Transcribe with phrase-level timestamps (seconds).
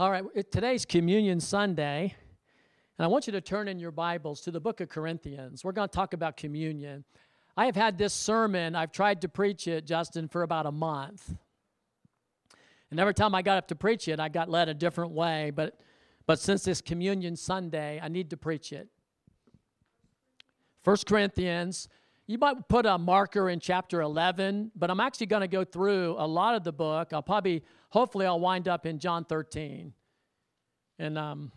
[0.00, 2.14] All right, today's Communion Sunday,
[2.96, 5.62] and I want you to turn in your Bibles to the book of Corinthians.
[5.62, 7.04] We're going to talk about communion.
[7.54, 11.34] I have had this sermon, I've tried to preach it, Justin, for about a month.
[12.90, 15.52] And every time I got up to preach it, I got led a different way.
[15.54, 15.78] But,
[16.26, 18.88] but since this Communion Sunday, I need to preach it.
[20.82, 21.90] First Corinthians,
[22.30, 26.14] you might put a marker in chapter 11, but I'm actually going to go through
[26.16, 27.12] a lot of the book.
[27.12, 29.92] I'll probably, hopefully, I'll wind up in John 13.
[31.00, 31.50] And um,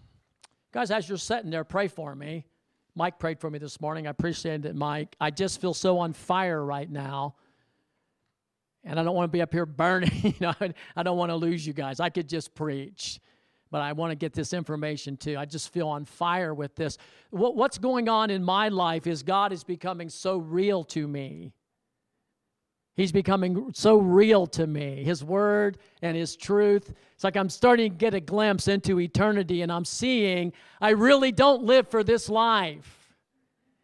[0.71, 2.47] guys, as you're sitting there, pray for me.
[2.95, 4.07] Mike prayed for me this morning.
[4.07, 5.15] I appreciate it, Mike.
[5.21, 7.35] I just feel so on fire right now.
[8.83, 10.09] And I don't want to be up here burning.
[10.23, 10.55] you know,
[10.95, 11.99] I don't want to lose you guys.
[11.99, 13.19] I could just preach,
[13.73, 15.35] but I want to get this information too.
[15.35, 16.99] I just feel on fire with this.
[17.31, 21.53] What, what's going on in my life is God is becoming so real to me.
[22.95, 25.03] He's becoming so real to me.
[25.03, 26.93] His word and his truth.
[27.15, 31.31] It's like I'm starting to get a glimpse into eternity and I'm seeing I really
[31.31, 33.15] don't live for this life.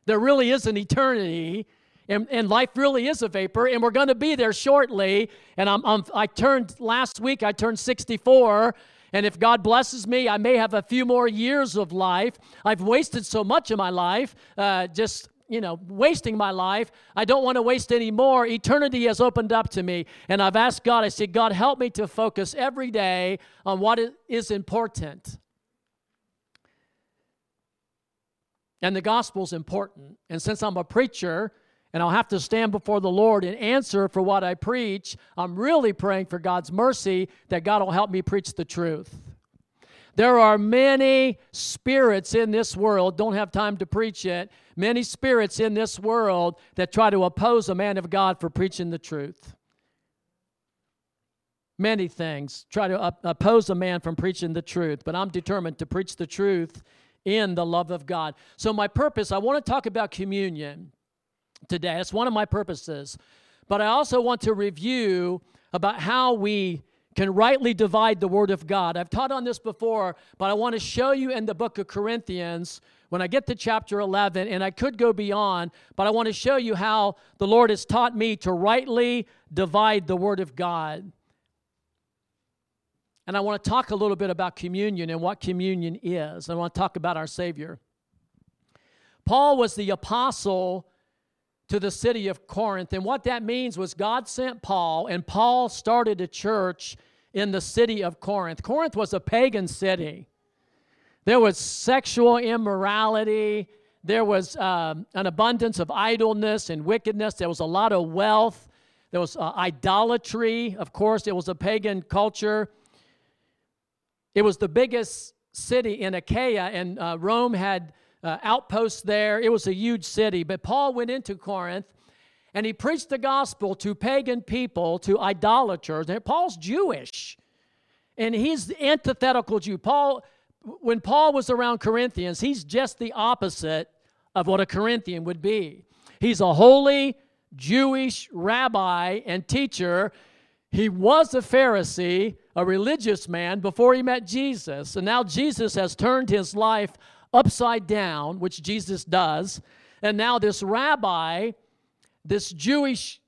[0.05, 1.65] There really is an eternity
[2.07, 5.31] and, and life really is a vapor and we're going to be there shortly.
[5.57, 8.75] And I'm, I'm, I turned last week, I turned 64.
[9.13, 12.35] And if God blesses me, I may have a few more years of life.
[12.63, 16.91] I've wasted so much of my life uh, just you know, wasting my life.
[17.15, 18.45] I don't want to waste any more.
[18.45, 20.05] Eternity has opened up to me.
[20.29, 23.99] And I've asked God, I said, God, help me to focus every day on what
[24.27, 25.39] is important.
[28.81, 30.17] And the gospel's important.
[30.29, 31.51] And since I'm a preacher,
[31.93, 35.17] and I'll have to stand before the Lord and answer for what I preach.
[35.37, 39.19] I'm really praying for God's mercy that God will help me preach the truth.
[40.15, 45.59] There are many spirits in this world, don't have time to preach it, many spirits
[45.59, 49.55] in this world that try to oppose a man of God for preaching the truth.
[51.77, 55.77] Many things try to op- oppose a man from preaching the truth, but I'm determined
[55.77, 56.83] to preach the truth
[57.23, 58.35] in the love of God.
[58.57, 60.91] So, my purpose, I want to talk about communion
[61.67, 61.95] today.
[61.95, 63.17] That's one of my purposes.
[63.67, 65.41] But I also want to review
[65.73, 66.81] about how we
[67.15, 68.95] can rightly divide the Word of God.
[68.95, 71.87] I've taught on this before, but I want to show you in the book of
[71.87, 76.27] Corinthians when I get to chapter 11, and I could go beyond, but I want
[76.27, 80.55] to show you how the Lord has taught me to rightly divide the Word of
[80.55, 81.11] God.
[83.25, 86.49] And I want to talk a little bit about communion and what communion is.
[86.49, 87.79] I want to talk about our Savior.
[89.25, 90.87] Paul was the apostle
[91.69, 92.93] to the city of Corinth.
[92.93, 96.97] And what that means was God sent Paul, and Paul started a church
[97.33, 98.61] in the city of Corinth.
[98.63, 100.27] Corinth was a pagan city.
[101.25, 103.67] There was sexual immorality,
[104.03, 108.67] there was um, an abundance of idleness and wickedness, there was a lot of wealth,
[109.11, 110.75] there was uh, idolatry.
[110.77, 112.69] Of course, it was a pagan culture.
[114.35, 117.93] It was the biggest city in Achaia, and uh, Rome had
[118.23, 119.39] uh, outposts there.
[119.39, 120.43] It was a huge city.
[120.43, 121.85] But Paul went into Corinth
[122.53, 126.09] and he preached the gospel to pagan people, to idolaters.
[126.09, 127.37] And Paul's Jewish,
[128.17, 129.77] and he's the antithetical Jew.
[129.77, 130.23] Paul,
[130.81, 133.89] when Paul was around Corinthians, he's just the opposite
[134.35, 135.83] of what a Corinthian would be.
[136.19, 137.15] He's a holy
[137.55, 140.11] Jewish rabbi and teacher.
[140.71, 144.95] He was a Pharisee, a religious man, before he met Jesus.
[144.95, 146.91] And now Jesus has turned his life
[147.33, 149.61] upside down, which Jesus does.
[150.01, 151.51] And now this rabbi,
[152.25, 153.21] this Jewish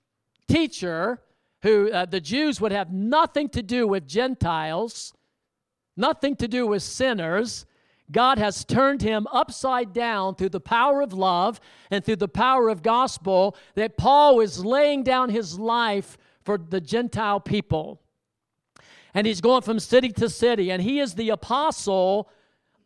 [0.47, 1.22] teacher,
[1.62, 5.13] who uh, the Jews would have nothing to do with Gentiles,
[5.95, 7.66] nothing to do with sinners.
[8.11, 12.67] God has turned him upside down through the power of love and through the power
[12.69, 18.01] of gospel that Paul is laying down his life for the Gentile people.
[19.13, 22.29] And he's going from city to city, and he is the apostle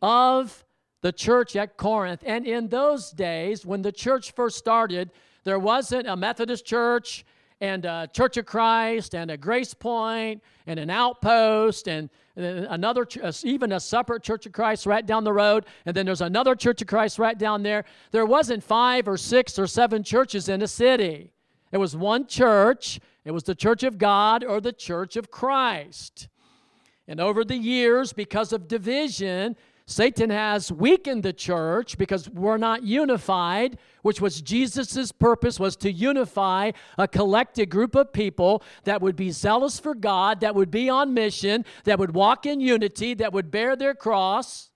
[0.02, 0.64] of
[1.06, 2.24] the church at Corinth.
[2.26, 5.12] And in those days, when the church first started,
[5.44, 7.24] there wasn't a Methodist church
[7.60, 13.06] and a Church of Christ and a Grace Point and an outpost and uh, another,
[13.22, 15.66] uh, even a separate Church of Christ right down the road.
[15.86, 17.84] And then there's another Church of Christ right down there.
[18.10, 21.30] There wasn't five or six or seven churches in a city.
[21.70, 22.98] It was one church.
[23.24, 26.26] It was the Church of God or the Church of Christ.
[27.06, 29.54] And over the years, because of division,
[29.88, 35.92] Satan has weakened the church because we're not unified, which was Jesus' purpose was to
[35.92, 40.88] unify a collected group of people that would be zealous for God, that would be
[40.90, 44.70] on mission, that would walk in unity, that would bear their cross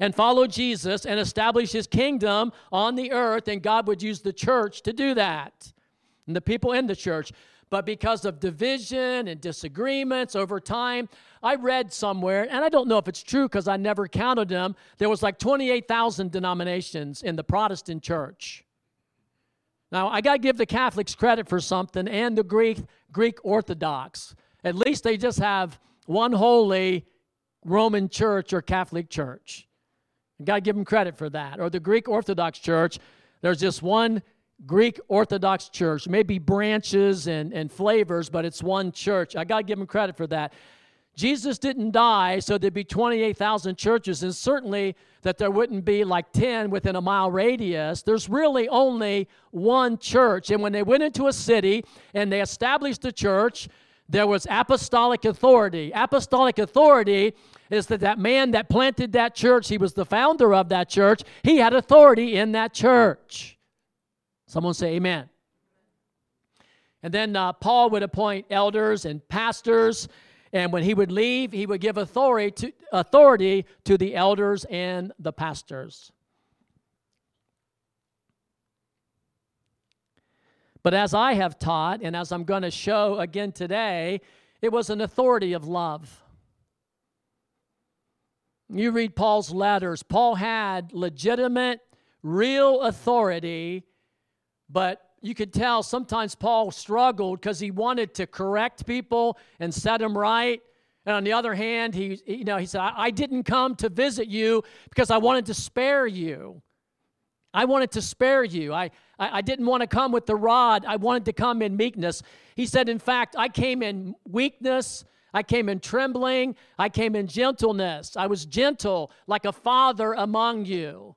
[0.00, 4.32] and follow Jesus and establish his kingdom on the earth, and God would use the
[4.32, 5.72] church to do that.
[6.26, 7.32] And the people in the church.
[7.70, 11.08] But because of division and disagreements over time,
[11.42, 14.74] I read somewhere, and I don't know if it's true because I never counted them.
[14.98, 18.64] There was like 28,000 denominations in the Protestant church.
[19.90, 22.78] Now, I got to give the Catholics credit for something and the Greek,
[23.10, 24.34] Greek Orthodox.
[24.64, 27.06] At least they just have one holy
[27.64, 29.66] Roman church or Catholic church.
[30.44, 31.58] Got to give them credit for that.
[31.58, 32.98] Or the Greek Orthodox Church,
[33.40, 34.22] there's just one
[34.66, 39.36] Greek Orthodox Church, maybe branches and, and flavors, but it's one church.
[39.36, 40.52] I got to give them credit for that.
[41.18, 46.30] Jesus didn't die so there'd be 28,000 churches, and certainly that there wouldn't be like
[46.30, 48.02] 10 within a mile radius.
[48.02, 50.52] There's really only one church.
[50.52, 51.84] And when they went into a city
[52.14, 53.68] and they established a church,
[54.08, 55.90] there was apostolic authority.
[55.92, 57.34] Apostolic authority
[57.68, 61.22] is that that man that planted that church, he was the founder of that church,
[61.42, 63.58] he had authority in that church.
[64.46, 65.28] Someone say amen.
[67.02, 70.06] And then uh, Paul would appoint elders and pastors,
[70.52, 75.12] and when he would leave, he would give authority to, authority to the elders and
[75.18, 76.10] the pastors.
[80.82, 84.20] But as I have taught, and as I'm going to show again today,
[84.62, 86.22] it was an authority of love.
[88.70, 91.80] You read Paul's letters, Paul had legitimate,
[92.22, 93.84] real authority,
[94.68, 100.00] but you could tell sometimes Paul struggled because he wanted to correct people and set
[100.00, 100.60] them right.
[101.06, 103.88] And on the other hand, he, you know, he said, I, I didn't come to
[103.88, 106.62] visit you because I wanted to spare you.
[107.54, 108.74] I wanted to spare you.
[108.74, 110.84] I, I, I, didn't want to come with the rod.
[110.84, 112.22] I wanted to come in meekness.
[112.56, 116.56] He said, In fact, I came in weakness I came in trembling.
[116.78, 118.16] I came in gentleness.
[118.16, 121.16] I was gentle like a father among you.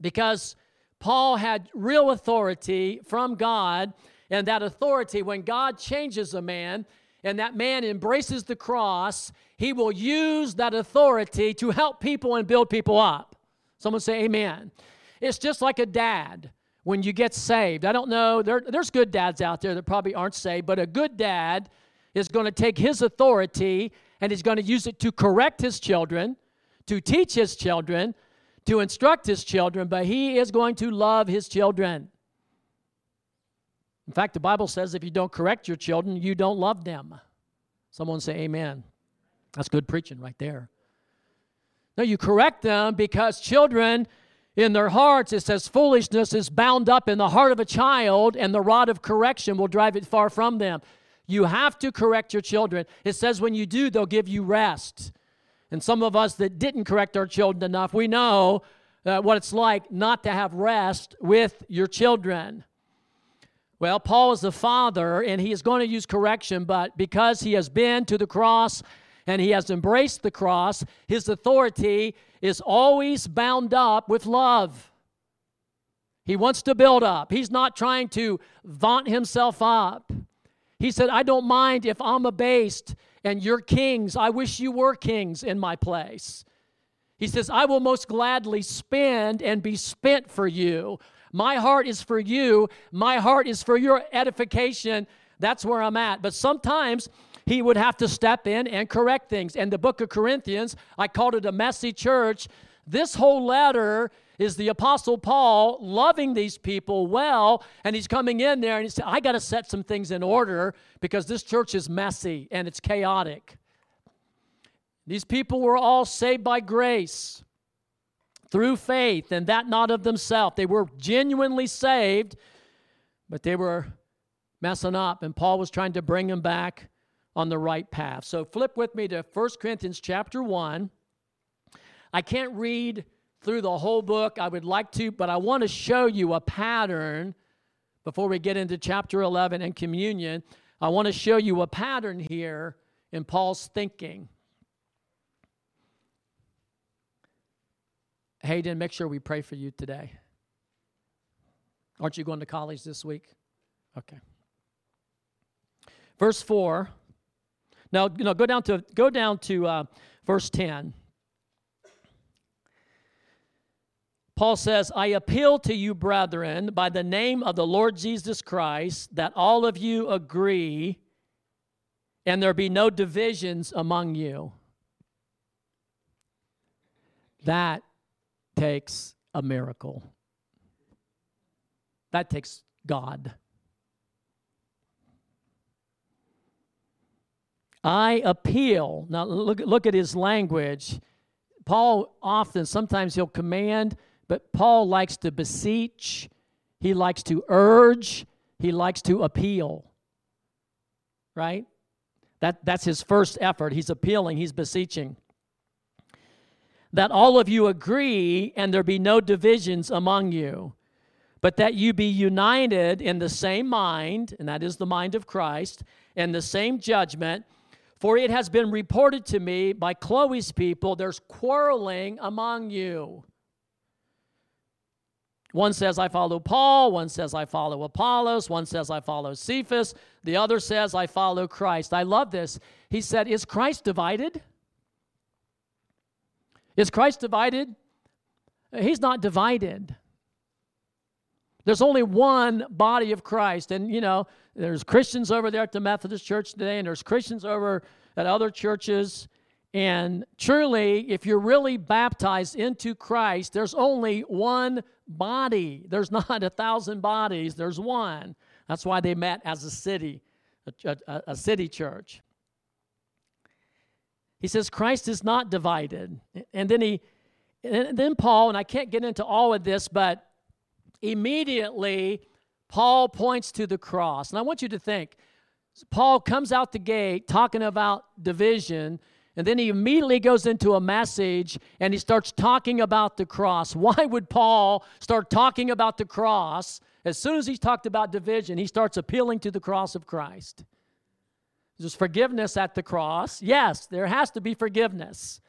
[0.00, 0.56] Because
[1.02, 3.92] Paul had real authority from God,
[4.30, 6.86] and that authority, when God changes a man
[7.24, 12.46] and that man embraces the cross, he will use that authority to help people and
[12.46, 13.34] build people up.
[13.78, 14.70] Someone say, Amen.
[15.20, 16.52] It's just like a dad
[16.84, 17.84] when you get saved.
[17.84, 20.86] I don't know, there, there's good dads out there that probably aren't saved, but a
[20.86, 21.68] good dad
[22.14, 23.90] is going to take his authority
[24.20, 26.36] and he's going to use it to correct his children,
[26.86, 28.14] to teach his children,
[28.66, 32.08] to instruct his children, but he is going to love his children.
[34.06, 37.14] In fact, the Bible says if you don't correct your children, you don't love them.
[37.90, 38.84] Someone say amen.
[39.52, 40.70] That's good preaching right there.
[41.96, 44.06] No, you correct them because children
[44.56, 48.36] in their hearts, it says foolishness is bound up in the heart of a child,
[48.36, 50.80] and the rod of correction will drive it far from them.
[51.26, 52.86] You have to correct your children.
[53.04, 55.12] It says when you do, they'll give you rest.
[55.72, 58.60] And some of us that didn't correct our children enough, we know
[59.06, 62.64] uh, what it's like not to have rest with your children.
[63.80, 67.54] Well, Paul is the father, and he is going to use correction, but because he
[67.54, 68.82] has been to the cross
[69.26, 74.92] and he has embraced the cross, his authority is always bound up with love.
[76.26, 80.12] He wants to build up, he's not trying to vaunt himself up.
[80.78, 84.16] He said, I don't mind if I'm abased and you're kings.
[84.16, 86.44] I wish you were kings in my place.
[87.18, 90.98] He says, I will most gladly spend and be spent for you.
[91.32, 92.68] My heart is for you.
[92.90, 95.06] My heart is for your edification.
[95.38, 96.20] That's where I'm at.
[96.20, 97.08] But sometimes
[97.46, 99.56] he would have to step in and correct things.
[99.56, 102.48] And the book of Corinthians, I called it a messy church.
[102.86, 108.60] This whole letter is the Apostle Paul loving these people well, and he's coming in
[108.60, 111.74] there and he said, I got to set some things in order because this church
[111.74, 113.56] is messy and it's chaotic.
[115.06, 117.42] These people were all saved by grace
[118.50, 120.56] through faith, and that not of themselves.
[120.56, 122.36] They were genuinely saved,
[123.28, 123.86] but they were
[124.60, 126.90] messing up, and Paul was trying to bring them back
[127.34, 128.24] on the right path.
[128.24, 130.90] So flip with me to 1 Corinthians chapter 1.
[132.12, 133.06] I can't read
[133.42, 134.38] through the whole book.
[134.38, 137.34] I would like to, but I want to show you a pattern
[138.04, 140.42] before we get into chapter 11 and communion.
[140.80, 142.76] I want to show you a pattern here
[143.12, 144.28] in Paul's thinking.
[148.40, 150.12] Hayden, make sure we pray for you today.
[152.00, 153.36] Aren't you going to college this week?
[153.96, 154.18] Okay.
[156.18, 156.88] Verse 4.
[157.92, 159.84] Now, you know, go down to go down to uh,
[160.26, 160.94] verse 10.
[164.36, 169.14] Paul says, I appeal to you, brethren, by the name of the Lord Jesus Christ,
[169.14, 170.98] that all of you agree
[172.24, 174.52] and there be no divisions among you.
[177.44, 177.82] That
[178.56, 180.14] takes a miracle.
[182.12, 183.34] That takes God.
[187.82, 189.06] I appeal.
[189.08, 191.00] Now, look, look at his language.
[191.64, 193.96] Paul often, sometimes he'll command,
[194.32, 196.30] but Paul likes to beseech,
[196.80, 198.24] he likes to urge,
[198.58, 199.84] he likes to appeal.
[201.34, 201.66] Right?
[202.40, 203.74] That, that's his first effort.
[203.74, 205.16] He's appealing, he's beseeching.
[206.94, 210.72] That all of you agree and there be no divisions among you,
[211.42, 215.26] but that you be united in the same mind, and that is the mind of
[215.26, 215.82] Christ,
[216.16, 217.44] and the same judgment.
[217.98, 223.24] For it has been reported to me by Chloe's people, there's quarreling among you.
[225.52, 226.92] One says, I follow Paul.
[226.92, 228.48] One says, I follow Apollos.
[228.48, 229.94] One says, I follow Cephas.
[230.24, 231.92] The other says, I follow Christ.
[231.92, 232.58] I love this.
[232.88, 234.42] He said, Is Christ divided?
[236.76, 237.74] Is Christ divided?
[238.74, 239.94] He's not divided.
[241.64, 243.70] There's only one body of Christ.
[243.70, 247.44] And, you know, there's Christians over there at the Methodist Church today, and there's Christians
[247.44, 247.82] over
[248.16, 249.28] at other churches.
[249.74, 255.84] And truly, if you're really baptized into Christ, there's only one body.
[255.88, 258.34] There's not a thousand bodies, there's one.
[258.68, 260.22] That's why they met as a city,
[260.84, 262.20] a, a, a city church.
[264.40, 266.20] He says Christ is not divided.
[266.52, 267.00] And then he
[267.64, 270.26] and then Paul, and I can't get into all of this, but
[271.00, 272.22] immediately
[272.68, 274.30] Paul points to the cross.
[274.30, 275.16] And I want you to think
[275.90, 278.98] Paul comes out the gate talking about division,
[279.36, 283.74] and then he immediately goes into a message and he starts talking about the cross.
[283.76, 286.80] Why would Paul start talking about the cross?
[287.04, 290.64] As soon as he's talked about division, he starts appealing to the cross of Christ.
[291.78, 293.42] There's forgiveness at the cross.
[293.42, 295.40] Yes, there has to be forgiveness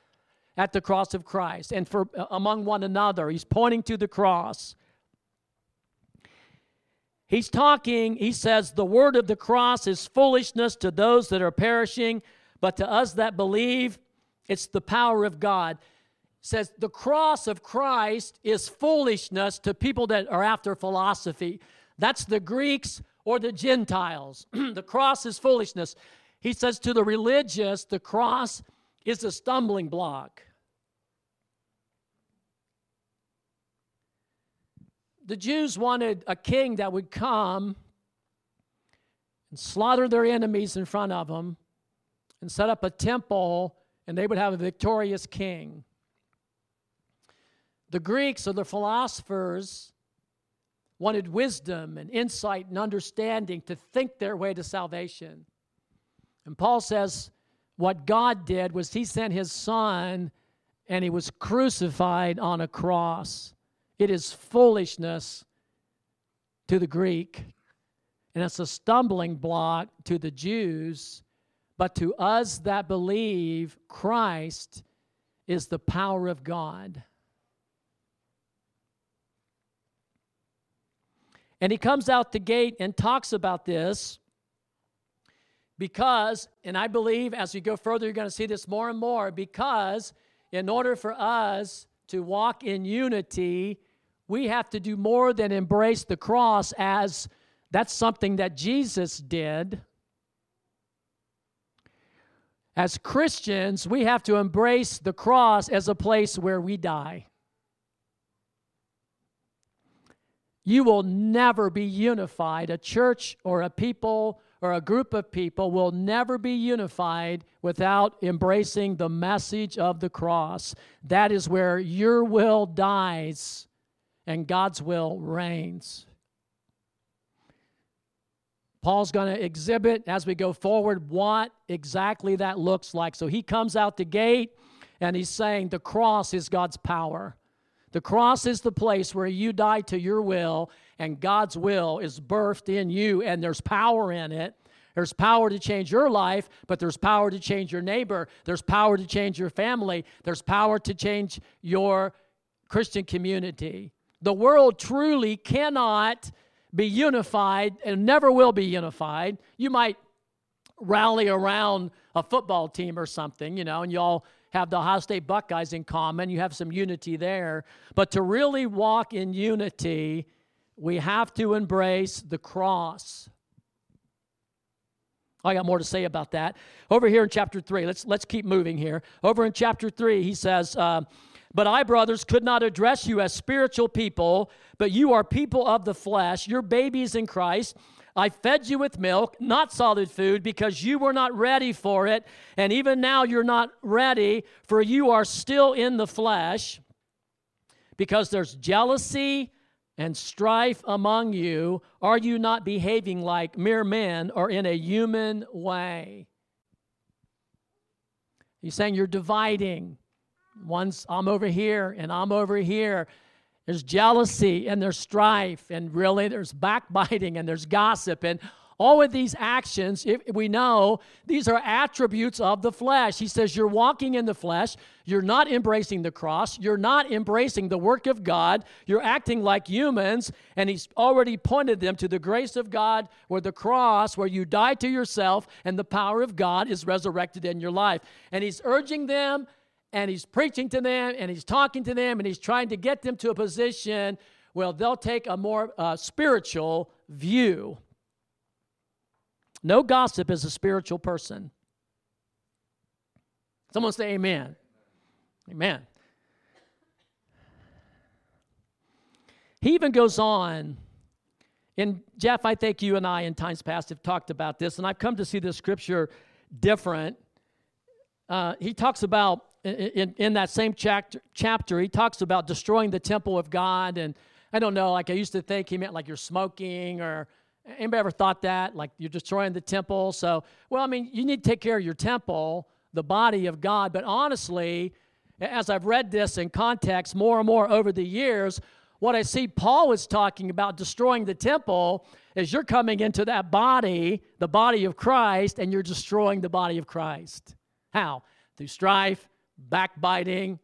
[0.55, 3.29] at the cross of Christ and for uh, among one another.
[3.29, 4.75] He's pointing to the cross.
[7.27, 11.51] He's talking, he says, the word of the cross is foolishness to those that are
[11.51, 12.21] perishing,
[12.63, 13.99] but to us that believe,
[14.47, 15.79] it's the power of God.
[16.39, 21.59] says the cross of Christ is foolishness to people that are after philosophy.
[21.99, 24.47] That's the Greeks or the Gentiles.
[24.53, 25.97] the cross is foolishness.
[26.39, 28.63] He says to the religious, the cross
[29.03, 30.41] is a stumbling block.
[35.25, 37.75] the Jews wanted a king that would come
[39.49, 41.57] and slaughter their enemies in front of them
[42.43, 43.73] and set up a temple,
[44.05, 45.85] and they would have a victorious king.
[47.89, 49.93] The Greeks or the philosophers
[50.99, 55.45] wanted wisdom and insight and understanding to think their way to salvation.
[56.45, 57.31] And Paul says
[57.77, 60.29] what God did was he sent his son
[60.87, 63.53] and he was crucified on a cross.
[63.99, 65.45] It is foolishness
[66.67, 67.45] to the Greek,
[68.35, 71.22] and it's a stumbling block to the Jews.
[71.83, 74.83] But to us that believe, Christ
[75.47, 77.03] is the power of God.
[81.59, 84.19] And he comes out the gate and talks about this
[85.77, 88.97] because, and I believe as we go further, you're going to see this more and
[88.97, 90.13] more, because
[90.53, 93.77] in order for us to walk in unity,
[94.29, 97.27] we have to do more than embrace the cross as
[97.71, 99.81] that's something that Jesus did.
[102.75, 107.27] As Christians, we have to embrace the cross as a place where we die.
[110.65, 112.69] You will never be unified.
[112.69, 118.15] A church or a people or a group of people will never be unified without
[118.23, 120.73] embracing the message of the cross.
[121.03, 123.67] That is where your will dies
[124.25, 126.05] and God's will reigns.
[128.83, 133.15] Paul's going to exhibit as we go forward what exactly that looks like.
[133.15, 134.51] So he comes out the gate
[134.99, 137.35] and he's saying the cross is God's power.
[137.93, 142.19] The cross is the place where you die to your will and God's will is
[142.19, 144.53] birthed in you, and there's power in it.
[144.95, 148.27] There's power to change your life, but there's power to change your neighbor.
[148.45, 150.05] There's power to change your family.
[150.23, 152.13] There's power to change your
[152.67, 153.91] Christian community.
[154.21, 156.31] The world truly cannot
[156.73, 159.37] be unified and never will be unified.
[159.57, 159.97] You might
[160.79, 164.99] rally around a football team or something, you know, and you all have the Ohio
[164.99, 166.29] State Buckeyes in common.
[166.29, 167.63] You have some unity there.
[167.95, 170.27] But to really walk in unity,
[170.77, 173.29] we have to embrace the cross.
[175.43, 176.55] I got more to say about that.
[176.89, 179.03] Over here in chapter 3, let's, let's keep moving here.
[179.23, 181.01] Over in chapter 3, he says, uh,
[181.53, 185.85] but I, brothers, could not address you as spiritual people, but you are people of
[185.85, 186.47] the flesh.
[186.47, 187.77] You're babies in Christ.
[188.15, 192.25] I fed you with milk, not solid food, because you were not ready for it.
[192.57, 196.79] And even now you're not ready, for you are still in the flesh,
[197.97, 199.51] because there's jealousy
[199.97, 201.81] and strife among you.
[202.01, 206.27] Are you not behaving like mere men or in a human way?
[208.61, 209.97] He's saying you're dividing.
[210.65, 213.07] Once I'm over here and I'm over here.
[213.65, 218.23] There's jealousy and there's strife, and really there's backbiting and there's gossip.
[218.25, 218.39] And
[218.77, 223.19] all of these actions, if we know, these are attributes of the flesh.
[223.19, 224.75] He says, You're walking in the flesh.
[225.05, 226.59] You're not embracing the cross.
[226.59, 228.65] You're not embracing the work of God.
[228.85, 230.31] You're acting like humans.
[230.55, 234.43] And he's already pointed them to the grace of God, where the cross, where you
[234.43, 238.01] die to yourself, and the power of God is resurrected in your life.
[238.31, 239.47] And he's urging them
[239.93, 243.03] and he's preaching to them and he's talking to them and he's trying to get
[243.03, 244.17] them to a position
[244.53, 247.77] where they'll take a more uh, spiritual view.
[249.61, 251.51] No gossip is a spiritual person.
[253.71, 254.55] Someone say amen.
[255.49, 255.87] Amen.
[259.61, 260.77] He even goes on,
[261.77, 264.85] and Jeff, I think you and I in times past have talked about this, and
[264.85, 266.09] I've come to see this scripture
[266.59, 267.15] different.
[268.27, 272.99] Uh, he talks about in, in that same chapter, chapter, he talks about destroying the
[272.99, 273.97] temple of God.
[273.97, 274.15] And
[274.51, 277.27] I don't know, like I used to think he meant like you're smoking or
[277.77, 278.75] anybody ever thought that?
[278.75, 280.11] Like you're destroying the temple.
[280.11, 283.61] So, well, I mean, you need to take care of your temple, the body of
[283.61, 283.93] God.
[283.93, 284.93] But honestly,
[285.39, 288.59] as I've read this in context more and more over the years,
[288.99, 292.05] what I see Paul is talking about destroying the temple
[292.35, 296.77] is you're coming into that body, the body of Christ, and you're destroying the body
[296.77, 297.55] of Christ.
[297.91, 298.23] How?
[298.55, 300.59] Through strife, backbiting,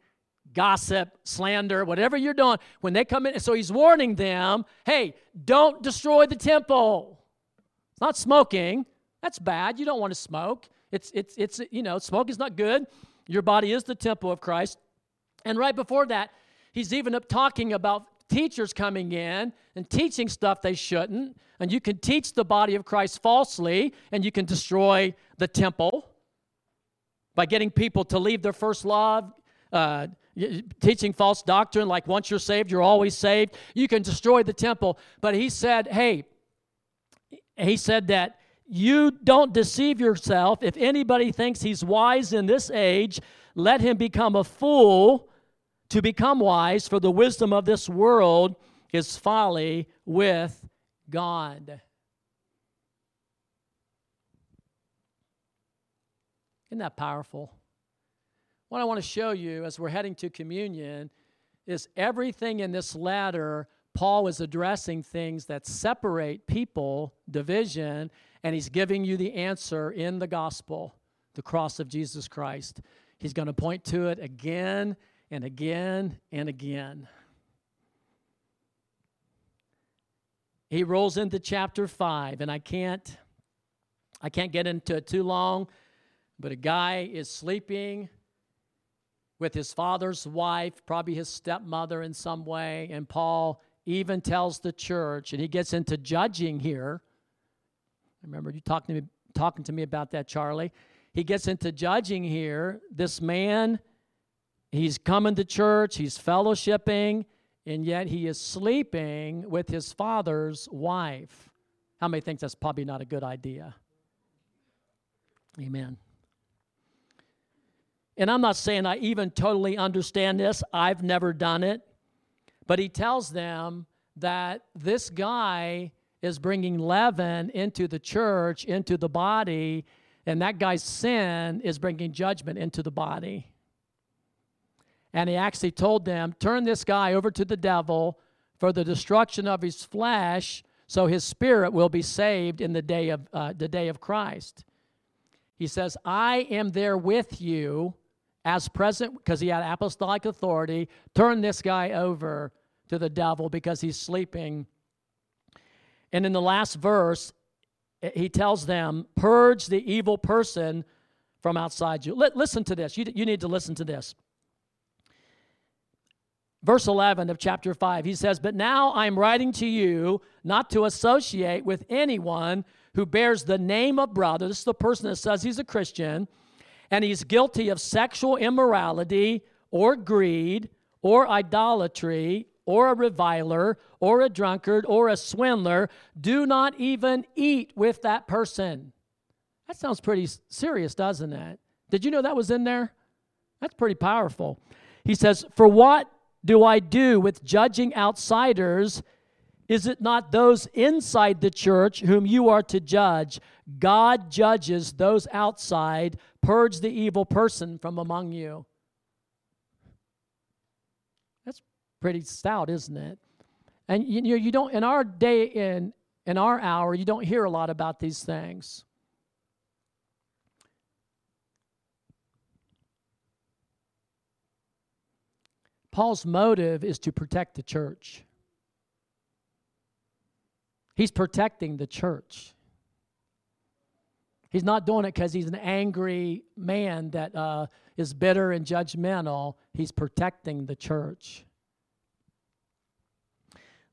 [0.54, 5.16] gossip, slander, whatever you're doing, when they come in, so he's warning them hey,
[5.46, 7.20] don't destroy the temple.
[7.92, 8.86] It's not smoking.
[9.22, 9.80] That's bad.
[9.80, 10.68] You don't want to smoke.
[10.92, 12.86] It's, it's, it's, you know, smoke is not good.
[13.28, 14.80] Your body is the temple of Christ.
[15.46, 16.32] And right before that,
[16.72, 21.38] he's even up talking about teachers coming in and teaching stuff they shouldn't.
[21.60, 26.09] And you can teach the body of Christ falsely, and you can destroy the temple
[27.36, 29.32] by getting people to leave their first love,
[29.72, 30.08] uh,
[30.80, 33.58] teaching false doctrine like once you're saved, you're always saved.
[33.74, 34.98] You can destroy the temple.
[35.22, 36.24] But he said, hey,
[37.58, 38.38] he said that
[38.68, 40.60] you don't deceive yourself.
[40.62, 43.20] If anybody thinks he's wise in this age,
[43.56, 45.30] let him become a fool
[45.90, 48.56] to become wise, for the wisdom of this world
[48.94, 50.64] is folly with
[51.10, 51.82] God.
[56.70, 57.52] Isn't that powerful?
[58.70, 61.10] What I want to show you as we're heading to communion
[61.66, 68.12] is everything in this letter, Paul is addressing things that separate people, division,
[68.44, 70.96] and he's giving you the answer in the gospel,
[71.34, 72.82] the cross of Jesus Christ.
[73.18, 74.96] He's going to point to it again
[75.32, 77.08] and again and again.
[80.70, 83.18] He rolls into chapter 5 and I can't
[84.22, 85.68] I can't get into it too long
[86.40, 88.10] but a guy is sleeping
[89.40, 94.72] with his father's wife, probably his stepmother in some way, and Paul even tells the
[94.72, 97.02] church, and he gets into judging here.
[98.22, 100.72] I Remember you talking to me, talking to me about that, Charlie.
[101.14, 102.82] He gets into judging here.
[102.92, 103.80] This man,
[104.72, 107.26] he's coming to church, he's fellowshipping,
[107.66, 111.50] and yet he is sleeping with his father's wife.
[112.00, 113.76] How many think that's probably not a good idea?
[115.60, 115.98] Amen.
[118.20, 121.82] And I'm not saying I even totally understand this, I've never done it.
[122.68, 123.86] But he tells them
[124.18, 129.86] that this guy is bringing leaven into the church, into the body,
[130.26, 133.54] and that guy's sin is bringing judgment into the body.
[135.14, 138.20] And he actually told them, turn this guy over to the devil
[138.58, 143.10] for the destruction of his flesh, so his spirit will be saved in the day
[143.10, 144.66] of, uh, the day of Christ.
[145.56, 147.96] He says, I am there with you
[148.46, 152.52] as present, because he had apostolic authority, turn this guy over
[152.88, 154.66] to the devil because he's sleeping.
[156.12, 157.34] And in the last verse,
[158.02, 160.86] eh, he tells them, Purge the evil person
[161.42, 162.16] from outside you.
[162.16, 162.98] listen to this.
[162.98, 164.16] You, you need to listen to this.
[166.62, 170.84] Verse 11 of chapter 5, he says, But now I'm writing to you not to
[170.84, 174.50] associate with anyone who bears the name of brother.
[174.50, 176.28] This is the person that says he's a Christian
[176.92, 180.70] and he's guilty of sexual immorality or greed
[181.02, 187.72] or idolatry or a reviler or a drunkard or a swindler, do not even eat
[187.76, 188.94] with that person.
[189.68, 191.60] That sounds pretty serious, doesn't it?
[191.90, 192.94] Did you know that was in there?
[193.62, 194.60] That's pretty powerful.
[195.04, 196.10] He says, For what
[196.46, 199.04] do I do with judging outsiders?
[199.70, 203.40] Is it not those inside the church whom you are to judge?
[203.78, 206.18] God judges those outside.
[206.42, 208.66] Purge the evil person from among you.
[211.46, 211.62] That's
[212.02, 213.20] pretty stout, isn't it?
[213.88, 215.94] And you know, you don't in our day in
[216.26, 218.86] in our hour, you don't hear a lot about these things.
[225.92, 228.24] Paul's motive is to protect the church.
[231.00, 232.54] He's protecting the church.
[234.50, 239.56] He's not doing it because he's an angry man that uh, is bitter and judgmental.
[239.74, 241.46] He's protecting the church.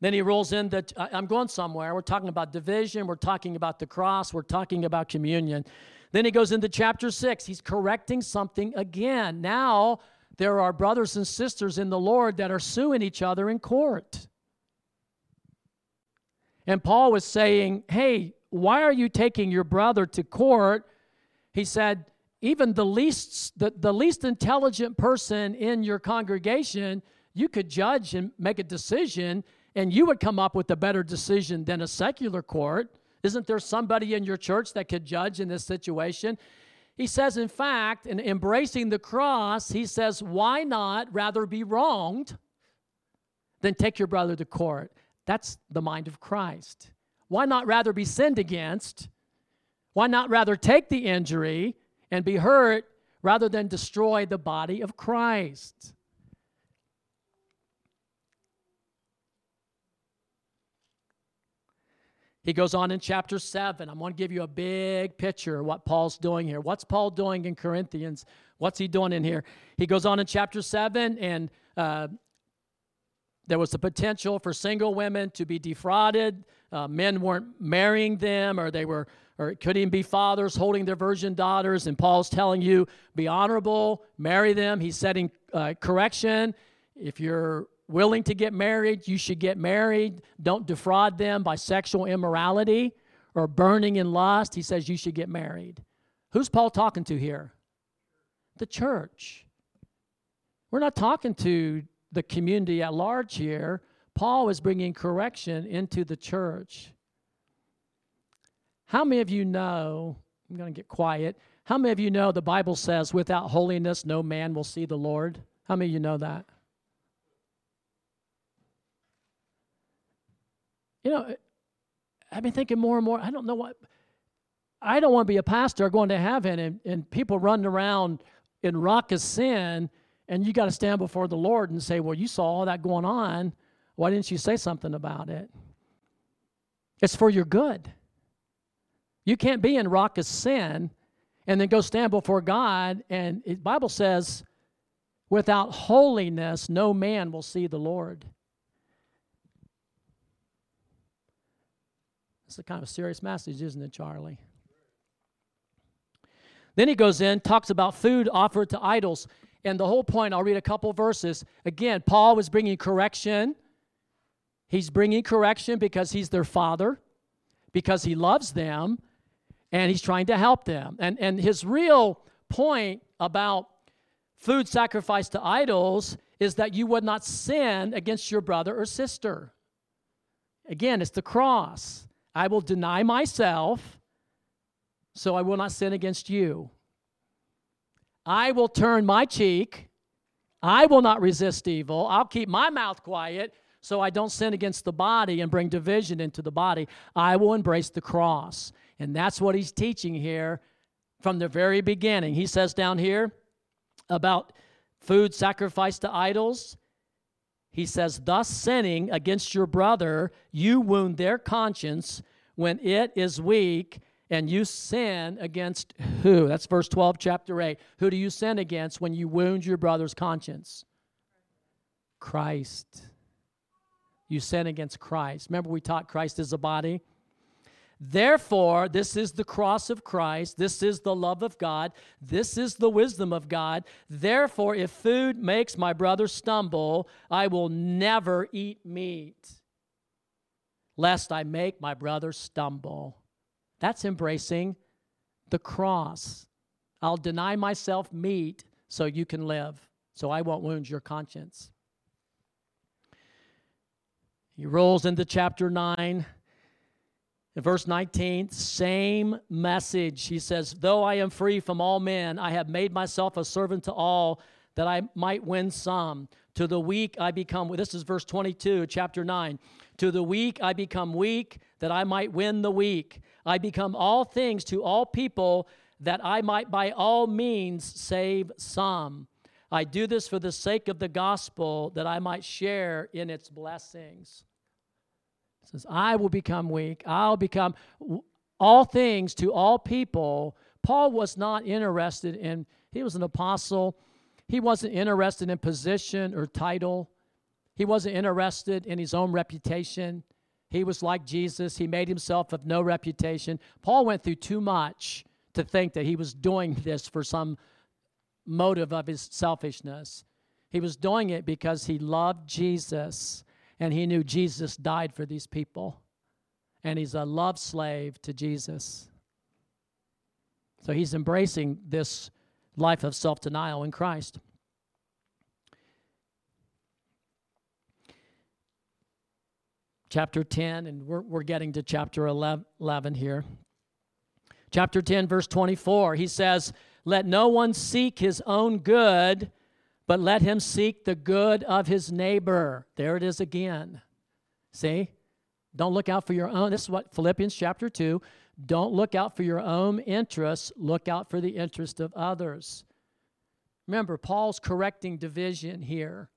[0.01, 1.95] Then he rolls in that I'm going somewhere.
[1.95, 3.07] We're talking about division.
[3.07, 4.35] We're talking about the cross.
[4.35, 5.65] We're talking about communion.
[6.11, 7.47] Then he goes into chapter six.
[7.47, 9.41] He's correcting something again.
[9.41, 10.01] Now
[10.39, 14.27] there are brothers and sisters in the Lord that are suing each other in court.
[16.67, 20.87] And Paul was saying, Hey, why are you taking your brother to court?
[21.53, 22.07] He said,
[22.43, 27.03] even the least the, the least intelligent person in your congregation,
[27.35, 29.43] you could judge and make a decision,
[29.75, 32.99] and you would come up with a better decision than a secular court.
[33.23, 36.39] Isn't there somebody in your church that could judge in this situation?
[36.97, 42.39] He says, in fact, in embracing the cross, he says, why not rather be wronged
[43.61, 44.93] than take your brother to court?
[45.27, 46.91] That's the mind of Christ.
[47.29, 49.09] Why not rather be sinned against?
[49.93, 51.77] Why not rather take the injury
[52.11, 52.85] and be hurt
[53.23, 55.95] rather than destroy the body of Christ?
[62.47, 63.89] He goes on in chapter 7.
[63.89, 66.61] I'm going to give you a big picture of what Paul's doing here.
[66.61, 68.25] What's Paul doing in Corinthians?
[68.59, 69.43] What's he doing in here?
[69.77, 72.07] He goes on in chapter 7, and uh,
[73.47, 76.45] there was the potential for single women to be defrauded.
[76.73, 79.07] Uh, men weren't marrying them, or they were,
[79.39, 81.87] or it couldn't even be fathers holding their virgin daughters.
[81.87, 84.81] And Paul's telling you, be honorable, marry them.
[84.81, 86.55] He's setting uh, correction.
[86.97, 90.23] If you're willing to get married, you should get married.
[90.43, 92.93] Don't defraud them by sexual immorality
[93.35, 94.55] or burning in lust.
[94.55, 95.85] He says you should get married.
[96.33, 97.53] Who's Paul talking to here?
[98.59, 99.47] The church.
[100.71, 101.83] We're not talking to
[102.13, 103.83] the community at large here.
[104.15, 106.93] Paul is bringing correction into the church.
[108.87, 110.17] How many of you know?
[110.49, 111.37] I'm going to get quiet.
[111.65, 114.97] How many of you know the Bible says, without holiness, no man will see the
[114.97, 115.43] Lord?
[115.65, 116.47] How many of you know that?
[121.03, 121.37] You know,
[122.31, 123.77] I've been thinking more and more, I don't know what,
[124.81, 128.23] I don't want to be a pastor going to heaven and, and people running around
[128.63, 129.91] in raucous sin,
[130.29, 132.83] and you got to stand before the Lord and say, Well, you saw all that
[132.83, 133.53] going on.
[133.95, 135.51] Why didn't you say something about it?
[137.01, 137.93] It's for your good.
[139.25, 140.91] You can't be in raucous sin
[141.47, 143.05] and then go stand before God.
[143.11, 144.45] And the Bible says,
[145.31, 148.25] without holiness, no man will see the Lord.
[152.47, 154.39] It's a kind of serious message, isn't it, Charlie?
[156.77, 159.27] Then he goes in, talks about food offered to idols.
[159.67, 161.45] And the whole point, I'll read a couple verses.
[161.65, 163.57] Again, Paul was bringing correction.
[164.69, 167.01] He's bringing correction because he's their father,
[167.73, 169.01] because he loves them,
[169.73, 170.97] and he's trying to help them.
[171.01, 173.67] And, and his real point about
[174.39, 179.53] food sacrificed to idols is that you would not sin against your brother or sister.
[180.69, 182.07] Again, it's the cross.
[182.37, 183.99] I will deny myself,
[185.15, 186.71] so I will not sin against you.
[188.27, 189.89] I will turn my cheek.
[190.63, 192.09] I will not resist evil.
[192.09, 196.21] I'll keep my mouth quiet so I don't sin against the body and bring division
[196.21, 196.89] into the body.
[197.15, 198.73] I will embrace the cross.
[198.99, 200.61] And that's what he's teaching here
[201.21, 202.35] from the very beginning.
[202.35, 203.33] He says down here
[204.09, 204.53] about
[205.01, 206.77] food sacrificed to idols.
[207.71, 212.23] He says, Thus sinning against your brother, you wound their conscience
[212.57, 216.49] when it is weak, and you sin against who?
[216.49, 217.79] That's verse 12, chapter 8.
[217.99, 220.85] Who do you sin against when you wound your brother's conscience?
[222.19, 223.03] Christ.
[224.29, 225.49] You sin against Christ.
[225.49, 227.01] Remember, we taught Christ is a body?
[227.99, 230.59] Therefore, this is the cross of Christ.
[230.59, 231.93] This is the love of God.
[232.21, 233.85] This is the wisdom of God.
[234.11, 239.51] Therefore, if food makes my brother stumble, I will never eat meat,
[240.97, 243.17] lest I make my brother stumble.
[243.81, 244.77] That's embracing
[245.51, 246.47] the cross.
[247.03, 251.71] I'll deny myself meat so you can live, so I won't wound your conscience.
[254.55, 256.25] He rolls into chapter 9
[257.57, 260.27] in verse 19, same message.
[260.27, 263.85] He says, Though I am free from all men, I have made myself a servant
[263.85, 264.41] to all
[264.75, 266.29] that I might win some.
[266.55, 269.59] To the weak I become, this is verse 22, chapter 9.
[269.99, 273.21] To the weak I become weak, that I might win the weak.
[273.45, 275.69] I become all things to all people,
[276.01, 279.29] that I might by all means save some.
[279.71, 283.49] I do this for the sake of the gospel, that I might share in its
[283.49, 284.45] blessings
[285.69, 287.03] says, I will become weak.
[287.07, 287.75] I'll become
[288.59, 290.57] all things to all people.
[290.83, 293.99] Paul was not interested in, he was an apostle.
[294.49, 297.11] He wasn't interested in position or title.
[297.75, 300.23] He wasn't interested in his own reputation.
[300.71, 301.79] He was like Jesus.
[301.79, 303.61] He made himself of no reputation.
[303.83, 305.25] Paul went through too much
[305.55, 307.57] to think that he was doing this for some
[308.47, 310.25] motive of his selfishness.
[310.71, 313.45] He was doing it because he loved Jesus
[313.79, 316.01] and he knew Jesus died for these people.
[316.85, 319.09] And he's a love slave to Jesus.
[320.83, 322.31] So he's embracing this
[322.77, 324.39] life of self denial in Christ.
[330.09, 333.45] Chapter 10, and we're, we're getting to chapter 11 here.
[334.71, 336.73] Chapter 10, verse 24, he says,
[337.05, 339.51] Let no one seek his own good
[340.07, 342.87] but let him seek the good of his neighbor.
[342.97, 344.03] There it is again.
[344.73, 345.11] See?
[345.75, 346.71] Don't look out for your own.
[346.71, 348.23] This is what Philippians chapter 2.
[348.65, 352.85] Don't look out for your own interests, look out for the interest of others.
[353.87, 356.31] Remember, Paul's correcting division here.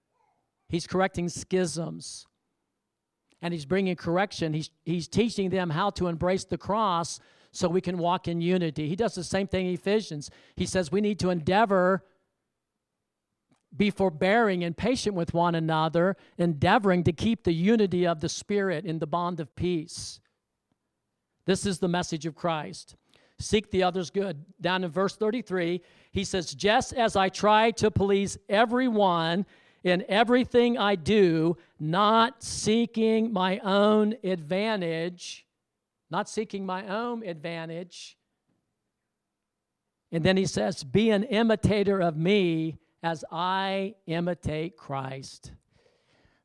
[0.68, 2.28] He's correcting schisms.
[3.42, 4.54] And he's bringing correction.
[4.54, 7.20] He's, he's teaching them how to embrace the cross
[7.52, 8.88] so we can walk in unity.
[8.88, 10.30] He does the same thing in Ephesians.
[10.56, 12.04] He says we need to endeavor
[13.76, 18.86] be forbearing and patient with one another, endeavoring to keep the unity of the Spirit
[18.86, 20.20] in the bond of peace.
[21.46, 22.96] This is the message of Christ.
[23.40, 24.44] Seek the other's good.
[24.60, 29.46] Down in verse 33, he says, Just as I try to please everyone
[29.84, 35.46] in everything I do, not seeking my own advantage,
[36.10, 38.18] not seeking my own advantage.
[40.12, 45.52] And then he says, Be an imitator of me as I imitate Christ.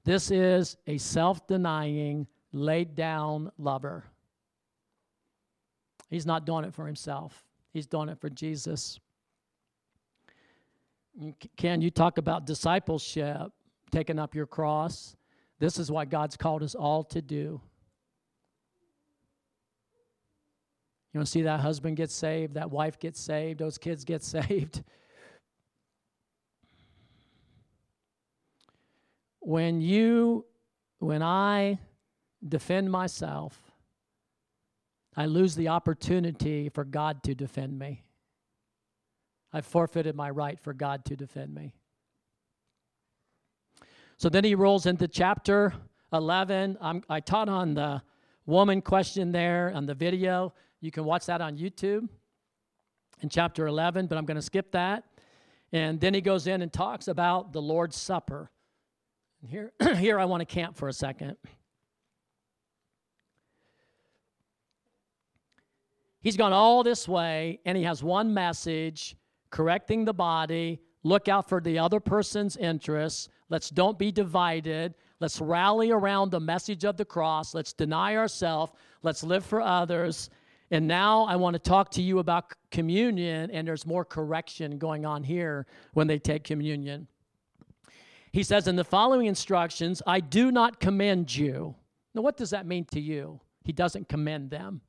[0.04, 4.04] This is a self denying, laid down lover.
[6.10, 9.00] He's not doing it for himself, he's doing it for Jesus.
[11.56, 13.52] Can you talk about discipleship,
[13.90, 15.16] taking up your cross?
[15.58, 17.60] This is what God's called us all to do.
[21.12, 24.22] You want to see that husband get saved, that wife get saved, those kids get
[24.24, 24.82] saved.
[29.44, 30.46] when you,
[30.98, 31.78] when I
[32.46, 33.60] defend myself,
[35.16, 38.03] I lose the opportunity for God to defend me.
[39.54, 41.72] I forfeited my right for God to defend me.
[44.16, 45.72] So then he rolls into chapter
[46.12, 46.76] 11.
[46.80, 48.02] I'm, i taught on the
[48.46, 50.52] woman question there on the video.
[50.80, 52.08] You can watch that on YouTube
[53.20, 55.04] in chapter 11, but I'm going to skip that.
[55.72, 58.50] And then he goes in and talks about the Lord's Supper.
[59.40, 61.36] And here, here I want to camp for a second.
[66.20, 69.14] He's gone all this way and he has one message
[69.54, 73.28] correcting the body, look out for the other person's interests.
[73.50, 74.94] Let's don't be divided.
[75.20, 77.54] Let's rally around the message of the cross.
[77.54, 78.72] Let's deny ourselves.
[79.04, 80.28] Let's live for others.
[80.72, 85.06] And now I want to talk to you about communion, and there's more correction going
[85.06, 87.06] on here when they take communion.
[88.32, 91.76] He says, In the following instructions, I do not commend you.
[92.12, 93.40] Now, what does that mean to you?
[93.62, 94.80] He doesn't commend them.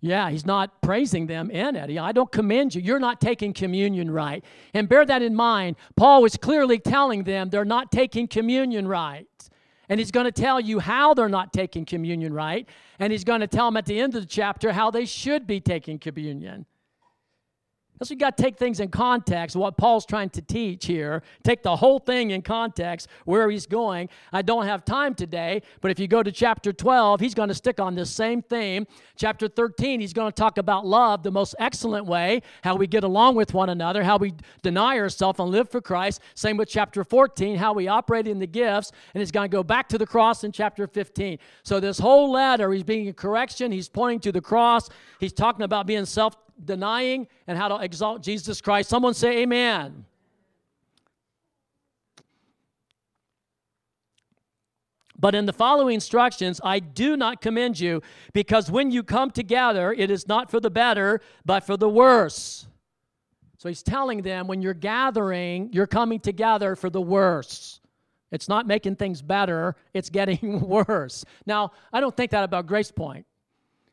[0.00, 1.98] Yeah, he's not praising them in it.
[1.98, 2.80] I don't commend you.
[2.80, 4.44] You're not taking communion right.
[4.72, 5.76] And bear that in mind.
[5.96, 9.26] Paul was clearly telling them they're not taking communion right.
[9.88, 12.68] And he's going to tell you how they're not taking communion right.
[13.00, 15.46] And he's going to tell them at the end of the chapter how they should
[15.46, 16.66] be taking communion.
[17.98, 21.22] That's you got to take things in context, what Paul's trying to teach here.
[21.42, 24.08] Take the whole thing in context, where he's going.
[24.32, 27.54] I don't have time today, but if you go to chapter 12, he's going to
[27.54, 28.86] stick on this same theme.
[29.16, 33.02] Chapter 13, he's going to talk about love the most excellent way, how we get
[33.02, 34.32] along with one another, how we
[34.62, 36.20] deny ourselves and live for Christ.
[36.34, 39.64] Same with chapter 14, how we operate in the gifts, and he's going to go
[39.64, 41.38] back to the cross in chapter 15.
[41.64, 45.62] So this whole letter, he's being a correction, he's pointing to the cross, he's talking
[45.62, 48.88] about being self denying and how to exalt Jesus Christ.
[48.88, 50.04] Someone say, Amen.
[55.18, 59.92] But in the following instructions, I do not commend you, because when you come together,
[59.92, 62.68] it is not for the better, but for the worse.
[63.58, 67.80] So he's telling them when you're gathering, you're coming together for the worse.
[68.30, 71.24] It's not making things better, it's getting worse.
[71.46, 73.26] Now, I don't think that about Grace Point.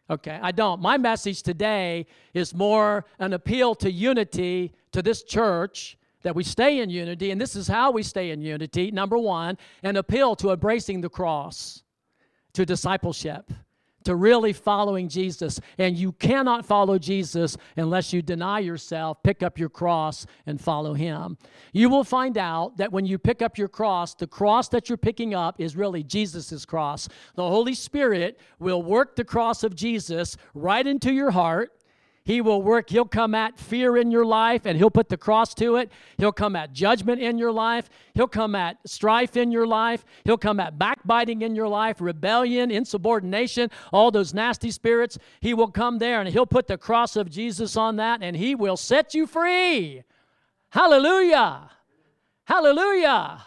[0.09, 0.81] Okay, I don't.
[0.81, 6.79] My message today is more an appeal to unity to this church that we stay
[6.79, 8.91] in unity, and this is how we stay in unity.
[8.91, 11.83] Number one, an appeal to embracing the cross,
[12.53, 13.51] to discipleship
[14.05, 15.59] to really following Jesus.
[15.77, 20.93] And you cannot follow Jesus unless you deny yourself, pick up your cross, and follow
[20.93, 21.37] Him.
[21.73, 24.97] You will find out that when you pick up your cross, the cross that you're
[24.97, 27.09] picking up is really Jesus' cross.
[27.35, 31.74] The Holy Spirit will work the cross of Jesus right into your heart
[32.25, 35.53] he will work, he'll come at fear in your life and he'll put the cross
[35.53, 35.91] to it.
[36.17, 37.87] He'll come at judgment in your life.
[38.15, 40.03] He'll come at strife in your life.
[40.23, 45.19] He'll come at backbiting in your life, rebellion, insubordination, all those nasty spirits.
[45.39, 48.55] He will come there and he'll put the cross of Jesus on that and he
[48.55, 50.01] will set you free.
[50.71, 51.69] Hallelujah.
[52.45, 53.45] Hallelujah.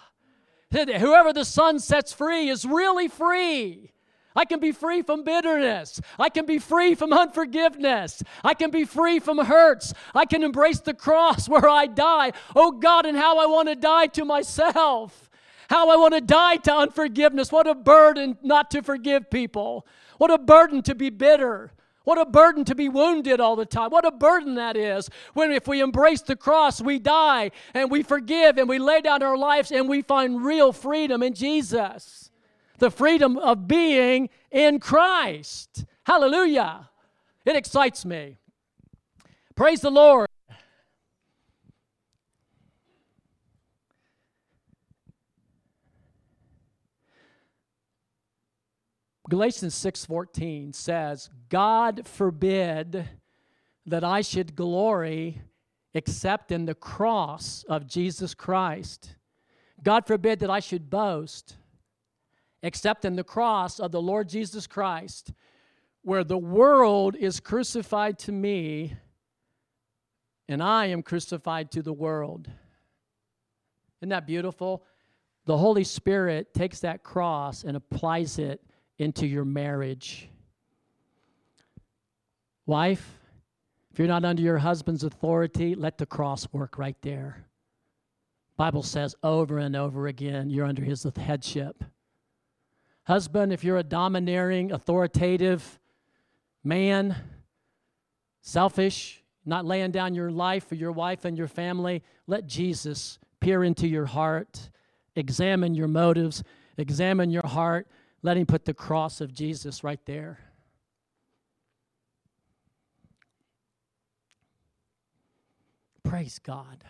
[0.70, 3.90] Whoever the Son sets free is really free.
[4.38, 6.00] I can be free from bitterness.
[6.16, 8.22] I can be free from unforgiveness.
[8.44, 9.92] I can be free from hurts.
[10.14, 12.30] I can embrace the cross where I die.
[12.54, 15.28] Oh God, and how I want to die to myself.
[15.68, 17.50] How I want to die to unforgiveness.
[17.50, 19.84] What a burden not to forgive people.
[20.18, 21.72] What a burden to be bitter.
[22.04, 23.90] What a burden to be wounded all the time.
[23.90, 25.10] What a burden that is.
[25.34, 29.20] When if we embrace the cross, we die and we forgive and we lay down
[29.24, 32.27] our lives and we find real freedom in Jesus
[32.78, 35.84] the freedom of being in Christ.
[36.04, 36.90] Hallelujah.
[37.44, 38.36] It excites me.
[39.54, 40.28] Praise the Lord.
[49.28, 53.06] Galatians 6:14 says, "God forbid
[53.84, 55.42] that I should glory
[55.94, 59.16] except in the cross of Jesus Christ.
[59.82, 61.57] God forbid that I should boast
[62.62, 65.32] except in the cross of the Lord Jesus Christ,
[66.02, 68.94] where the world is crucified to me
[70.48, 72.50] and I am crucified to the world.
[74.00, 74.84] Isn't that beautiful?
[75.44, 78.62] The Holy Spirit takes that cross and applies it
[78.98, 80.28] into your marriage.
[82.66, 83.18] Wife,
[83.90, 87.44] if you're not under your husband's authority, let the cross work right there.
[88.56, 91.84] Bible says over and over again, you're under his headship.
[93.08, 95.80] Husband, if you're a domineering, authoritative
[96.62, 97.16] man,
[98.42, 103.64] selfish, not laying down your life for your wife and your family, let Jesus peer
[103.64, 104.68] into your heart,
[105.16, 106.44] examine your motives,
[106.76, 107.86] examine your heart.
[108.20, 110.40] Let him put the cross of Jesus right there.
[116.02, 116.84] Praise God.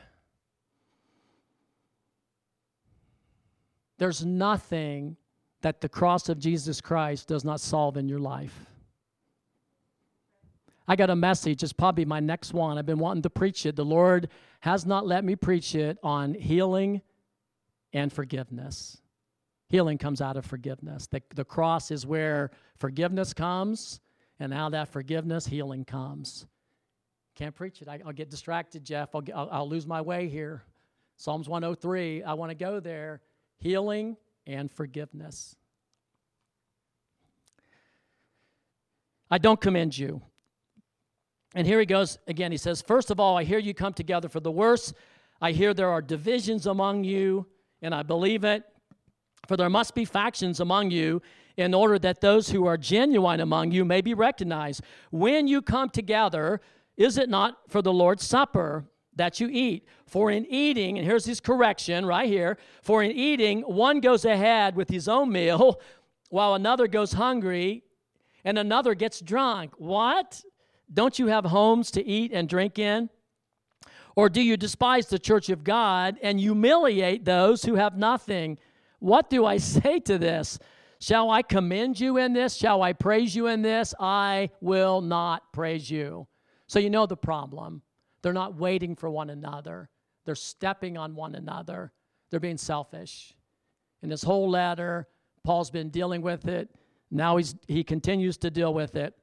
[3.98, 5.16] There's nothing
[5.62, 8.66] that the cross of Jesus Christ does not solve in your life.
[10.86, 12.78] I got a message, it's probably my next one.
[12.78, 13.76] I've been wanting to preach it.
[13.76, 14.28] The Lord
[14.60, 17.02] has not let me preach it on healing
[17.92, 18.96] and forgiveness.
[19.68, 21.06] Healing comes out of forgiveness.
[21.06, 24.00] The, the cross is where forgiveness comes,
[24.40, 26.46] and out of that forgiveness, healing comes.
[27.34, 27.88] Can't preach it.
[27.88, 29.14] I, will get distracted, Jeff.
[29.14, 30.62] I'll, I'll, I'll lose my way here.
[31.18, 33.20] Psalms 103, I want to go there.
[33.58, 34.16] Healing
[34.48, 35.54] and forgiveness.
[39.30, 40.22] I don't commend you.
[41.54, 42.50] And here he goes again.
[42.50, 44.92] He says, First of all, I hear you come together for the worse.
[45.40, 47.46] I hear there are divisions among you,
[47.82, 48.64] and I believe it.
[49.46, 51.22] For there must be factions among you,
[51.56, 54.82] in order that those who are genuine among you may be recognized.
[55.10, 56.60] When you come together,
[56.96, 58.86] is it not for the Lord's Supper?
[59.18, 59.86] That you eat.
[60.06, 64.74] For in eating, and here's his correction right here for in eating, one goes ahead
[64.74, 65.80] with his own meal,
[66.30, 67.84] while another goes hungry,
[68.44, 69.74] and another gets drunk.
[69.76, 70.42] What?
[70.92, 73.10] Don't you have homes to eat and drink in?
[74.16, 78.58] Or do you despise the church of God and humiliate those who have nothing?
[78.98, 80.58] What do I say to this?
[81.00, 82.54] Shall I commend you in this?
[82.54, 83.94] Shall I praise you in this?
[84.00, 86.26] I will not praise you.
[86.66, 87.82] So you know the problem.
[88.22, 89.90] They're not waiting for one another,
[90.24, 91.92] they're stepping on one another.
[92.30, 93.32] They're being selfish.
[94.02, 95.08] In this whole letter,
[95.44, 96.68] Paul's been dealing with it.
[97.10, 99.14] Now he's, he continues to deal with it.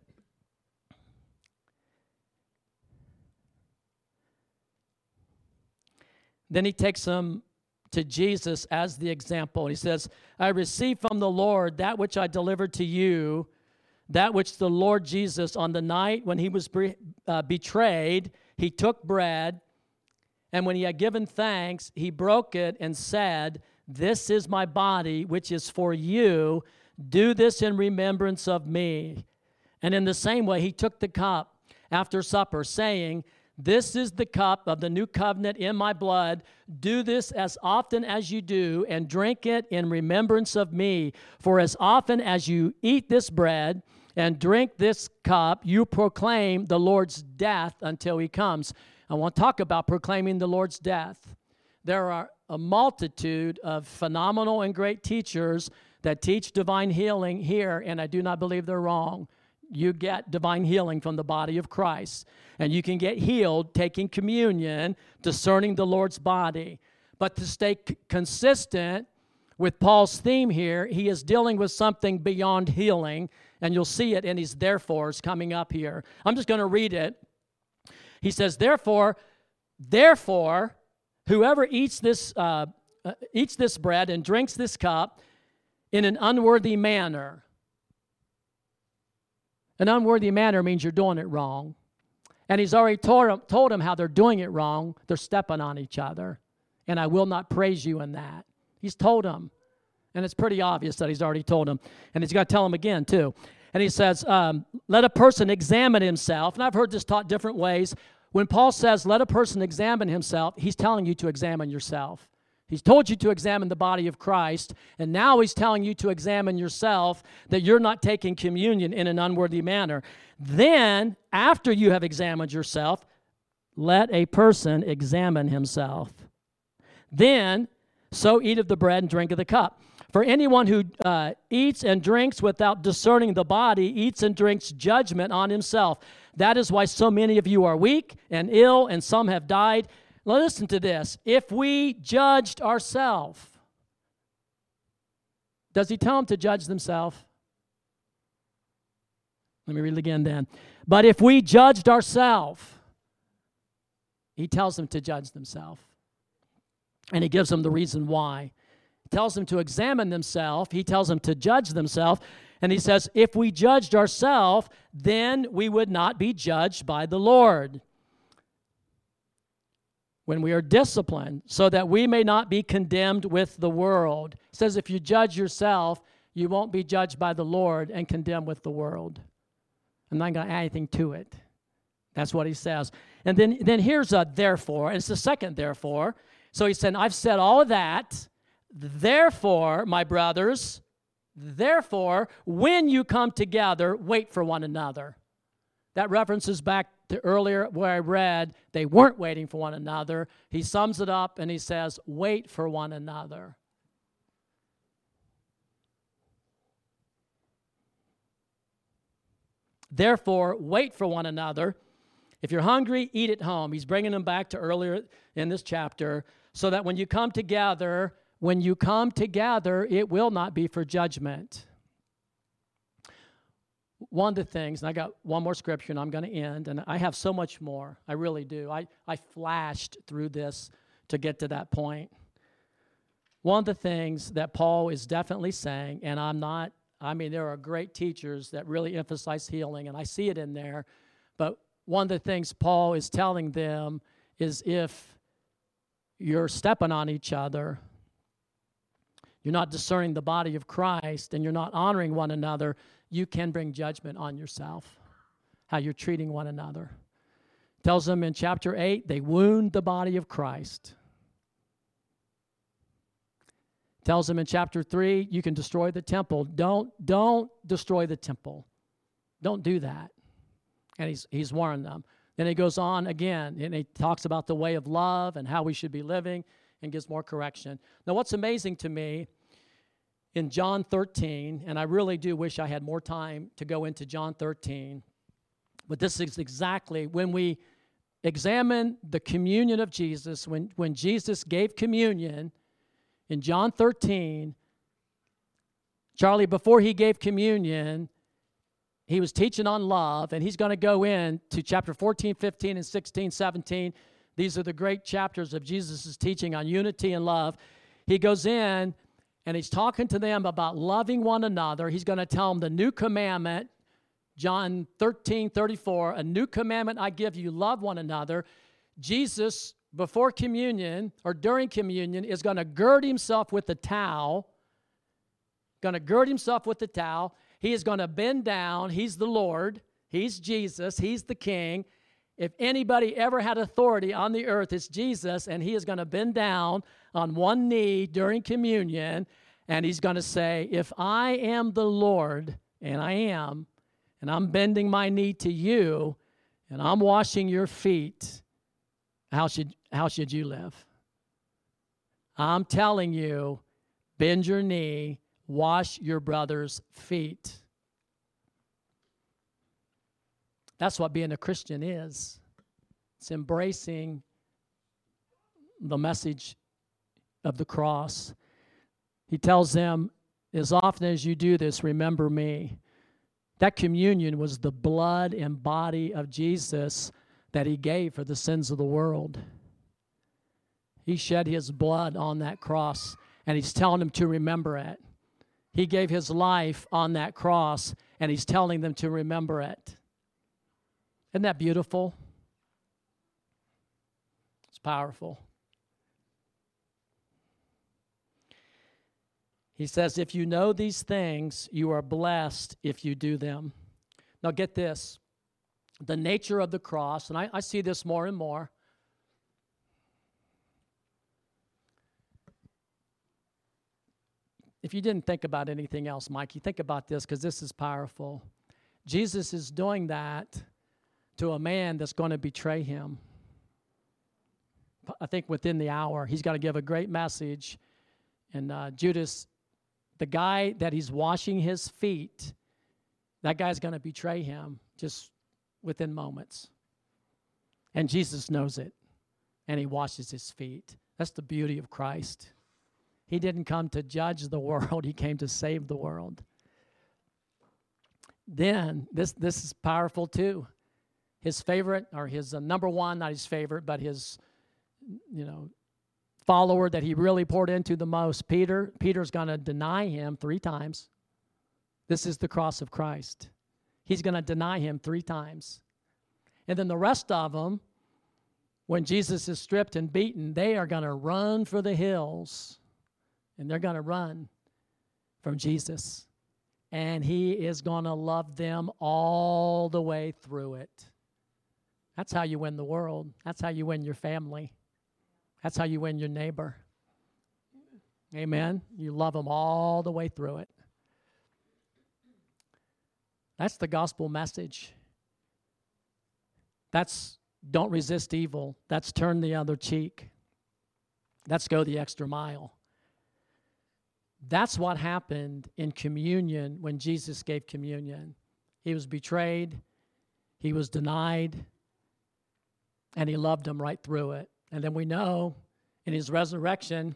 [6.49, 7.43] Then he takes them
[7.91, 9.67] to Jesus as the example.
[9.67, 13.47] He says, I received from the Lord that which I delivered to you,
[14.09, 16.69] that which the Lord Jesus, on the night when he was
[17.27, 19.61] uh, betrayed, he took bread,
[20.51, 25.25] and when he had given thanks, he broke it and said, This is my body,
[25.25, 26.63] which is for you.
[27.09, 29.25] Do this in remembrance of me.
[29.81, 31.57] And in the same way, he took the cup
[31.91, 33.25] after supper, saying,
[33.57, 36.43] this is the cup of the new covenant in my blood.
[36.79, 41.13] Do this as often as you do, and drink it in remembrance of me.
[41.39, 43.81] For as often as you eat this bread
[44.15, 48.73] and drink this cup, you proclaim the Lord's death until he comes.
[49.09, 51.35] I want to talk about proclaiming the Lord's death.
[51.83, 55.69] There are a multitude of phenomenal and great teachers
[56.01, 59.27] that teach divine healing here, and I do not believe they're wrong
[59.71, 62.27] you get divine healing from the body of Christ.
[62.59, 66.79] And you can get healed taking communion, discerning the Lord's body.
[67.17, 69.07] But to stay c- consistent
[69.57, 73.29] with Paul's theme here, he is dealing with something beyond healing.
[73.61, 76.03] And you'll see it in his therefores coming up here.
[76.25, 77.15] I'm just going to read it.
[78.21, 79.17] He says, Therefore,
[79.79, 80.75] therefore,
[81.27, 82.65] whoever eats this, uh,
[83.03, 85.21] uh, eats this bread and drinks this cup
[85.91, 87.43] in an unworthy manner,
[89.79, 91.75] an unworthy manner means you're doing it wrong.
[92.47, 94.95] And he's already told them, told them how they're doing it wrong.
[95.07, 96.39] They're stepping on each other.
[96.87, 98.45] And I will not praise you in that.
[98.79, 99.51] He's told them.
[100.15, 101.79] And it's pretty obvious that he's already told them.
[102.13, 103.33] And he's got to tell them again, too.
[103.73, 106.55] And he says, um, let a person examine himself.
[106.55, 107.93] And I've heard this taught different ways.
[108.31, 112.27] When Paul says, let a person examine himself, he's telling you to examine yourself.
[112.67, 116.09] He's told you to examine the body of Christ, and now he's telling you to
[116.09, 120.01] examine yourself that you're not taking communion in an unworthy manner.
[120.39, 123.05] Then, after you have examined yourself,
[123.75, 126.11] let a person examine himself.
[127.11, 127.67] Then,
[128.11, 129.79] so eat of the bread and drink of the cup.
[130.15, 135.33] For anyone who uh, eats and drinks without discerning the body eats and drinks judgment
[135.33, 135.99] on himself.
[136.37, 139.89] That is why so many of you are weak and ill, and some have died.
[140.23, 141.17] Listen to this.
[141.25, 143.45] If we judged ourselves,
[145.73, 147.17] does he tell them to judge themselves?
[149.67, 150.47] Let me read it again then.
[150.87, 152.63] But if we judged ourselves,
[154.37, 155.81] he tells them to judge themselves.
[157.11, 158.53] And he gives them the reason why.
[159.05, 162.21] He tells them to examine themselves, he tells them to judge themselves.
[162.61, 167.19] And he says, if we judged ourselves, then we would not be judged by the
[167.19, 167.81] Lord
[170.23, 174.33] when we are disciplined, so that we may not be condemned with the world.
[174.33, 176.01] It says, if you judge yourself,
[176.33, 179.21] you won't be judged by the Lord and condemned with the world.
[180.11, 181.35] I'm not going to add anything to it.
[182.15, 182.91] That's what he says.
[183.25, 186.15] And then, then here's a therefore, it's the second therefore.
[186.51, 188.27] So he said, I've said all of that.
[188.77, 190.81] Therefore, my brothers,
[191.33, 195.15] therefore, when you come together, wait for one another.
[195.93, 200.27] That references back to earlier where I read, they weren't waiting for one another.
[200.49, 203.55] He sums it up and he says, Wait for one another.
[209.89, 211.77] Therefore, wait for one another.
[212.41, 213.71] If you're hungry, eat at home.
[213.71, 215.03] He's bringing them back to earlier
[215.35, 220.31] in this chapter so that when you come together, when you come together, it will
[220.31, 221.65] not be for judgment
[224.09, 226.67] one of the things, and I got one more scripture and I'm going to end,
[226.67, 227.97] and I have so much more.
[228.07, 228.69] I really do.
[228.69, 230.69] I, I flashed through this
[231.09, 232.11] to get to that point.
[233.41, 237.47] One of the things that Paul is definitely saying, and I'm not, I mean, there
[237.47, 240.85] are great teachers that really emphasize healing, and I see it in there,
[241.37, 244.01] but one of the things Paul is telling them
[244.39, 245.15] is if
[246.17, 247.79] you're stepping on each other,
[249.45, 252.75] you're not discerning the body of Christ, and you're not honoring one another,
[253.11, 254.99] you can bring judgment on yourself,
[255.67, 256.89] how you're treating one another.
[257.83, 260.95] Tells them in chapter 8, they wound the body of Christ.
[264.03, 266.45] Tells them in chapter 3, you can destroy the temple.
[266.45, 268.65] Don't, don't destroy the temple.
[269.43, 270.09] Don't do that.
[270.97, 272.03] And he's, he's warned them.
[272.35, 275.61] Then he goes on again and he talks about the way of love and how
[275.61, 276.43] we should be living
[276.81, 277.77] and gives more correction.
[278.07, 279.27] Now, what's amazing to me
[280.35, 284.05] in John 13, and I really do wish I had more time to go into
[284.05, 285.01] John 13,
[285.87, 287.57] but this is exactly when we
[288.23, 292.51] examine the communion of Jesus, when, when Jesus gave communion
[293.29, 294.55] in John 13,
[296.17, 298.09] Charlie, before he gave communion,
[299.05, 302.77] he was teaching on love, and he's going to go in to chapter 14, 15,
[302.77, 303.93] and 16, 17.
[304.35, 307.55] These are the great chapters of Jesus' teaching on unity and love.
[308.07, 308.93] He goes in
[309.45, 311.89] and he's talking to them about loving one another.
[311.89, 313.69] He's going to tell them the new commandment,
[314.37, 318.45] John 13, 34, a new commandment I give you, love one another.
[318.99, 324.47] Jesus, before communion or during communion, is going to gird himself with the towel,
[325.81, 327.35] going to gird himself with the towel.
[327.59, 328.89] He is going to bend down.
[328.89, 331.85] He's the Lord, He's Jesus, He's the King.
[332.37, 336.05] If anybody ever had authority on the earth, it's Jesus, and He is going to
[336.05, 336.83] bend down
[337.13, 339.25] on one knee during communion,
[339.67, 343.67] and He's going to say, If I am the Lord, and I am,
[344.21, 346.15] and I'm bending my knee to you,
[346.69, 348.41] and I'm washing your feet,
[349.31, 350.73] how should, how should you live?
[352.37, 353.61] I'm telling you,
[354.17, 357.57] bend your knee wash your brother's feet.
[360.79, 362.39] That's what being a Christian is.
[363.19, 364.23] It's embracing
[365.81, 366.55] the message
[367.43, 368.33] of the cross.
[369.27, 370.11] He tells them,
[370.53, 372.77] as often as you do this, remember me.
[373.59, 377.11] That communion was the blood and body of Jesus
[377.51, 379.39] that he gave for the sins of the world.
[381.05, 383.15] He shed his blood on that cross,
[383.45, 384.99] and he's telling them to remember it.
[385.71, 389.97] He gave his life on that cross, and he's telling them to remember it.
[391.35, 392.13] Isn't that beautiful?
[394.69, 395.41] It's powerful.
[399.73, 403.73] He says, If you know these things, you are blessed if you do them.
[404.43, 405.19] Now, get this
[405.99, 408.71] the nature of the cross, and I, I see this more and more.
[414.83, 418.43] if you didn't think about anything else, Mikey, think about this because this is powerful.
[419.05, 420.61] Jesus is doing that
[421.37, 423.17] to a man that's going to betray him.
[425.21, 427.77] I think within the hour, he's going to give a great message.
[428.53, 429.47] And uh, Judas,
[430.17, 432.53] the guy that he's washing his feet,
[433.43, 435.31] that guy's going to betray him just
[435.83, 436.69] within moments.
[437.93, 438.93] And Jesus knows it,
[439.67, 440.95] and he washes his feet.
[441.17, 442.49] That's the beauty of Christ.
[443.27, 446.43] He didn't come to judge the world, he came to save the world.
[448.47, 450.67] Then, this, this is powerful too.
[451.45, 454.39] His favorite, or his uh, number one, not his favorite, but his,
[455.31, 455.69] you know,
[456.47, 460.59] follower that he really poured into the most, Peter, Peter's going to deny him three
[460.59, 461.07] times.
[462.07, 463.49] This is the cross of Christ.
[464.05, 465.81] He's going to deny him three times.
[466.67, 467.79] And then the rest of them,
[468.87, 472.79] when Jesus is stripped and beaten, they are going to run for the hills
[473.59, 474.49] and they're going to run
[475.43, 476.25] from Jesus.
[476.91, 481.05] And He is going to love them all the way through it.
[482.17, 483.31] That's how you win the world.
[483.43, 484.73] That's how you win your family.
[485.63, 486.75] That's how you win your neighbor.
[488.35, 488.81] Amen.
[488.97, 490.69] You love them all the way through it.
[493.57, 494.93] That's the gospel message.
[496.91, 497.37] That's
[497.71, 498.77] don't resist evil.
[498.89, 500.29] That's turn the other cheek.
[501.45, 502.73] That's go the extra mile.
[504.47, 508.35] That's what happened in communion when Jesus gave communion.
[508.83, 509.79] He was betrayed,
[510.59, 511.65] he was denied,
[513.15, 514.49] and he loved them right through it.
[514.71, 515.55] And then we know
[516.05, 517.15] in his resurrection,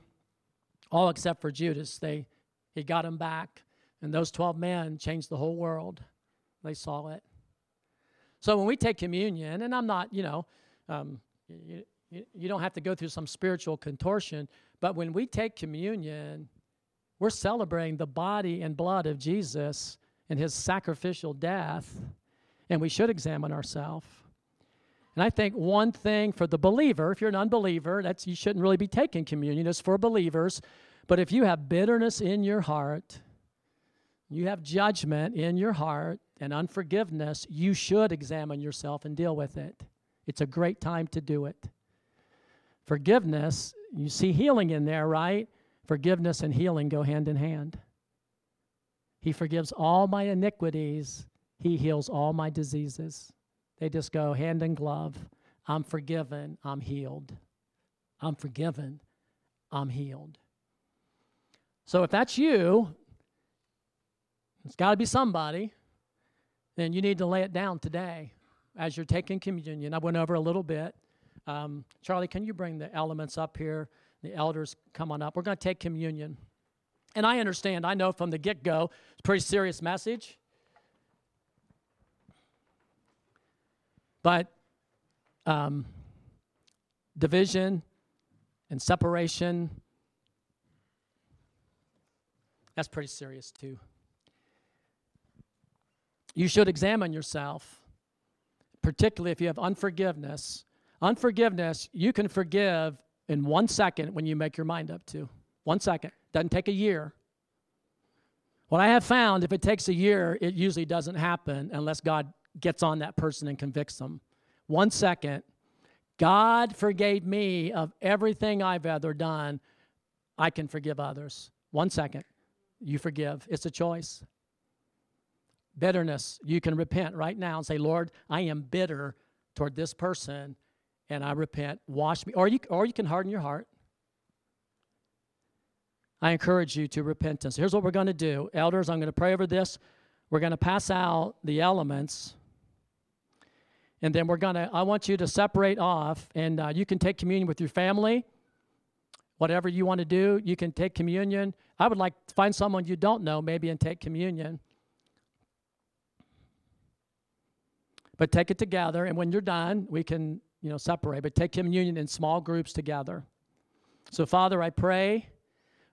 [0.91, 2.25] all except for Judas, they
[2.75, 3.63] he got him back.
[4.01, 6.01] And those 12 men changed the whole world.
[6.63, 7.23] They saw it.
[8.39, 10.45] So when we take communion, and I'm not, you know,
[10.87, 11.19] um,
[11.49, 11.83] you,
[12.33, 14.47] you don't have to go through some spiritual contortion,
[14.79, 16.47] but when we take communion,
[17.19, 19.97] we're celebrating the body and blood of Jesus
[20.29, 21.93] and his sacrificial death,
[22.69, 24.07] and we should examine ourselves.
[25.15, 28.61] And I think one thing for the believer, if you're an unbeliever, that's you shouldn't
[28.61, 29.67] really be taking communion.
[29.67, 30.61] It's for believers.
[31.07, 33.19] But if you have bitterness in your heart,
[34.29, 39.57] you have judgment in your heart and unforgiveness, you should examine yourself and deal with
[39.57, 39.83] it.
[40.27, 41.69] It's a great time to do it.
[42.85, 45.49] Forgiveness, you see healing in there, right?
[45.85, 47.79] Forgiveness and healing go hand in hand.
[49.21, 51.25] He forgives all my iniquities,
[51.59, 53.33] He heals all my diseases.
[53.79, 55.15] They just go hand in glove.
[55.67, 56.57] I'm forgiven.
[56.63, 57.33] I'm healed.
[58.21, 58.99] I'm forgiven.
[59.71, 60.37] I'm healed.
[61.85, 62.93] So if that's you,
[64.65, 65.73] it's got to be somebody,
[66.75, 68.33] then you need to lay it down today
[68.77, 69.93] as you're taking communion.
[69.93, 70.95] I went over a little bit.
[71.47, 73.89] Um, Charlie, can you bring the elements up here?
[74.21, 75.35] The elders come on up.
[75.35, 76.37] We're going to take communion.
[77.15, 80.38] And I understand, I know from the get go, it's a pretty serious message.
[84.23, 84.51] But
[85.45, 85.85] um,
[87.17, 87.83] division
[88.69, 89.69] and separation,
[92.75, 93.77] that's pretty serious too.
[96.35, 97.81] You should examine yourself,
[98.81, 100.65] particularly if you have unforgiveness.
[101.01, 102.97] Unforgiveness, you can forgive
[103.27, 105.27] in one second when you make your mind up to.
[105.63, 106.11] One second.
[106.33, 107.13] Doesn't take a year.
[108.67, 112.31] What I have found, if it takes a year, it usually doesn't happen unless God
[112.59, 114.21] gets on that person and convicts them.
[114.67, 115.43] One second,
[116.17, 119.59] God forgave me of everything I've ever done.
[120.37, 121.51] I can forgive others.
[121.71, 122.23] One second,
[122.79, 123.47] you forgive.
[123.49, 124.23] It's a choice.
[125.77, 129.15] Bitterness, you can repent right now and say, Lord, I am bitter
[129.55, 130.55] toward this person
[131.09, 131.79] and I repent.
[131.87, 132.33] Wash me.
[132.33, 133.67] Or you, or you can harden your heart.
[136.21, 137.55] I encourage you to repentance.
[137.55, 138.49] Here's what we're going to do.
[138.53, 139.79] Elders, I'm going to pray over this.
[140.29, 142.35] We're going to pass out the elements.
[144.01, 147.17] And then we're to, I want you to separate off, and uh, you can take
[147.17, 148.25] communion with your family.
[149.37, 151.53] Whatever you want to do, you can take communion.
[151.77, 154.59] I would like to find someone you don't know, maybe, and take communion.
[158.17, 161.23] But take it together, and when you're done, we can, you know, separate.
[161.23, 163.23] But take communion in small groups together.
[164.11, 165.29] So, Father, I pray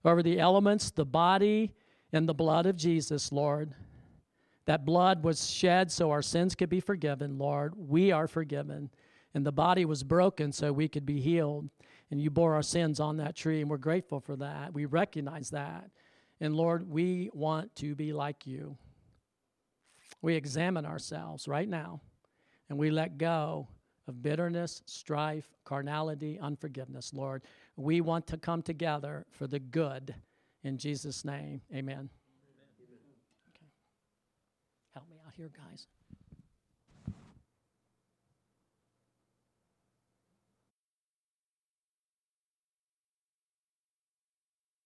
[0.04, 1.72] over the elements, the body,
[2.12, 3.74] and the blood of Jesus, Lord.
[4.66, 7.74] That blood was shed so our sins could be forgiven, Lord.
[7.76, 8.90] We are forgiven.
[9.34, 11.68] And the body was broken so we could be healed.
[12.10, 14.72] And you bore our sins on that tree, and we're grateful for that.
[14.72, 15.90] We recognize that.
[16.40, 18.76] And Lord, we want to be like you.
[20.22, 22.00] We examine ourselves right now,
[22.68, 23.68] and we let go
[24.08, 27.42] of bitterness, strife, carnality, unforgiveness, Lord.
[27.76, 30.14] We want to come together for the good.
[30.62, 31.94] In Jesus' name, amen.
[31.94, 32.08] amen.
[33.50, 33.66] Okay.
[34.94, 35.86] Help me out here, guys.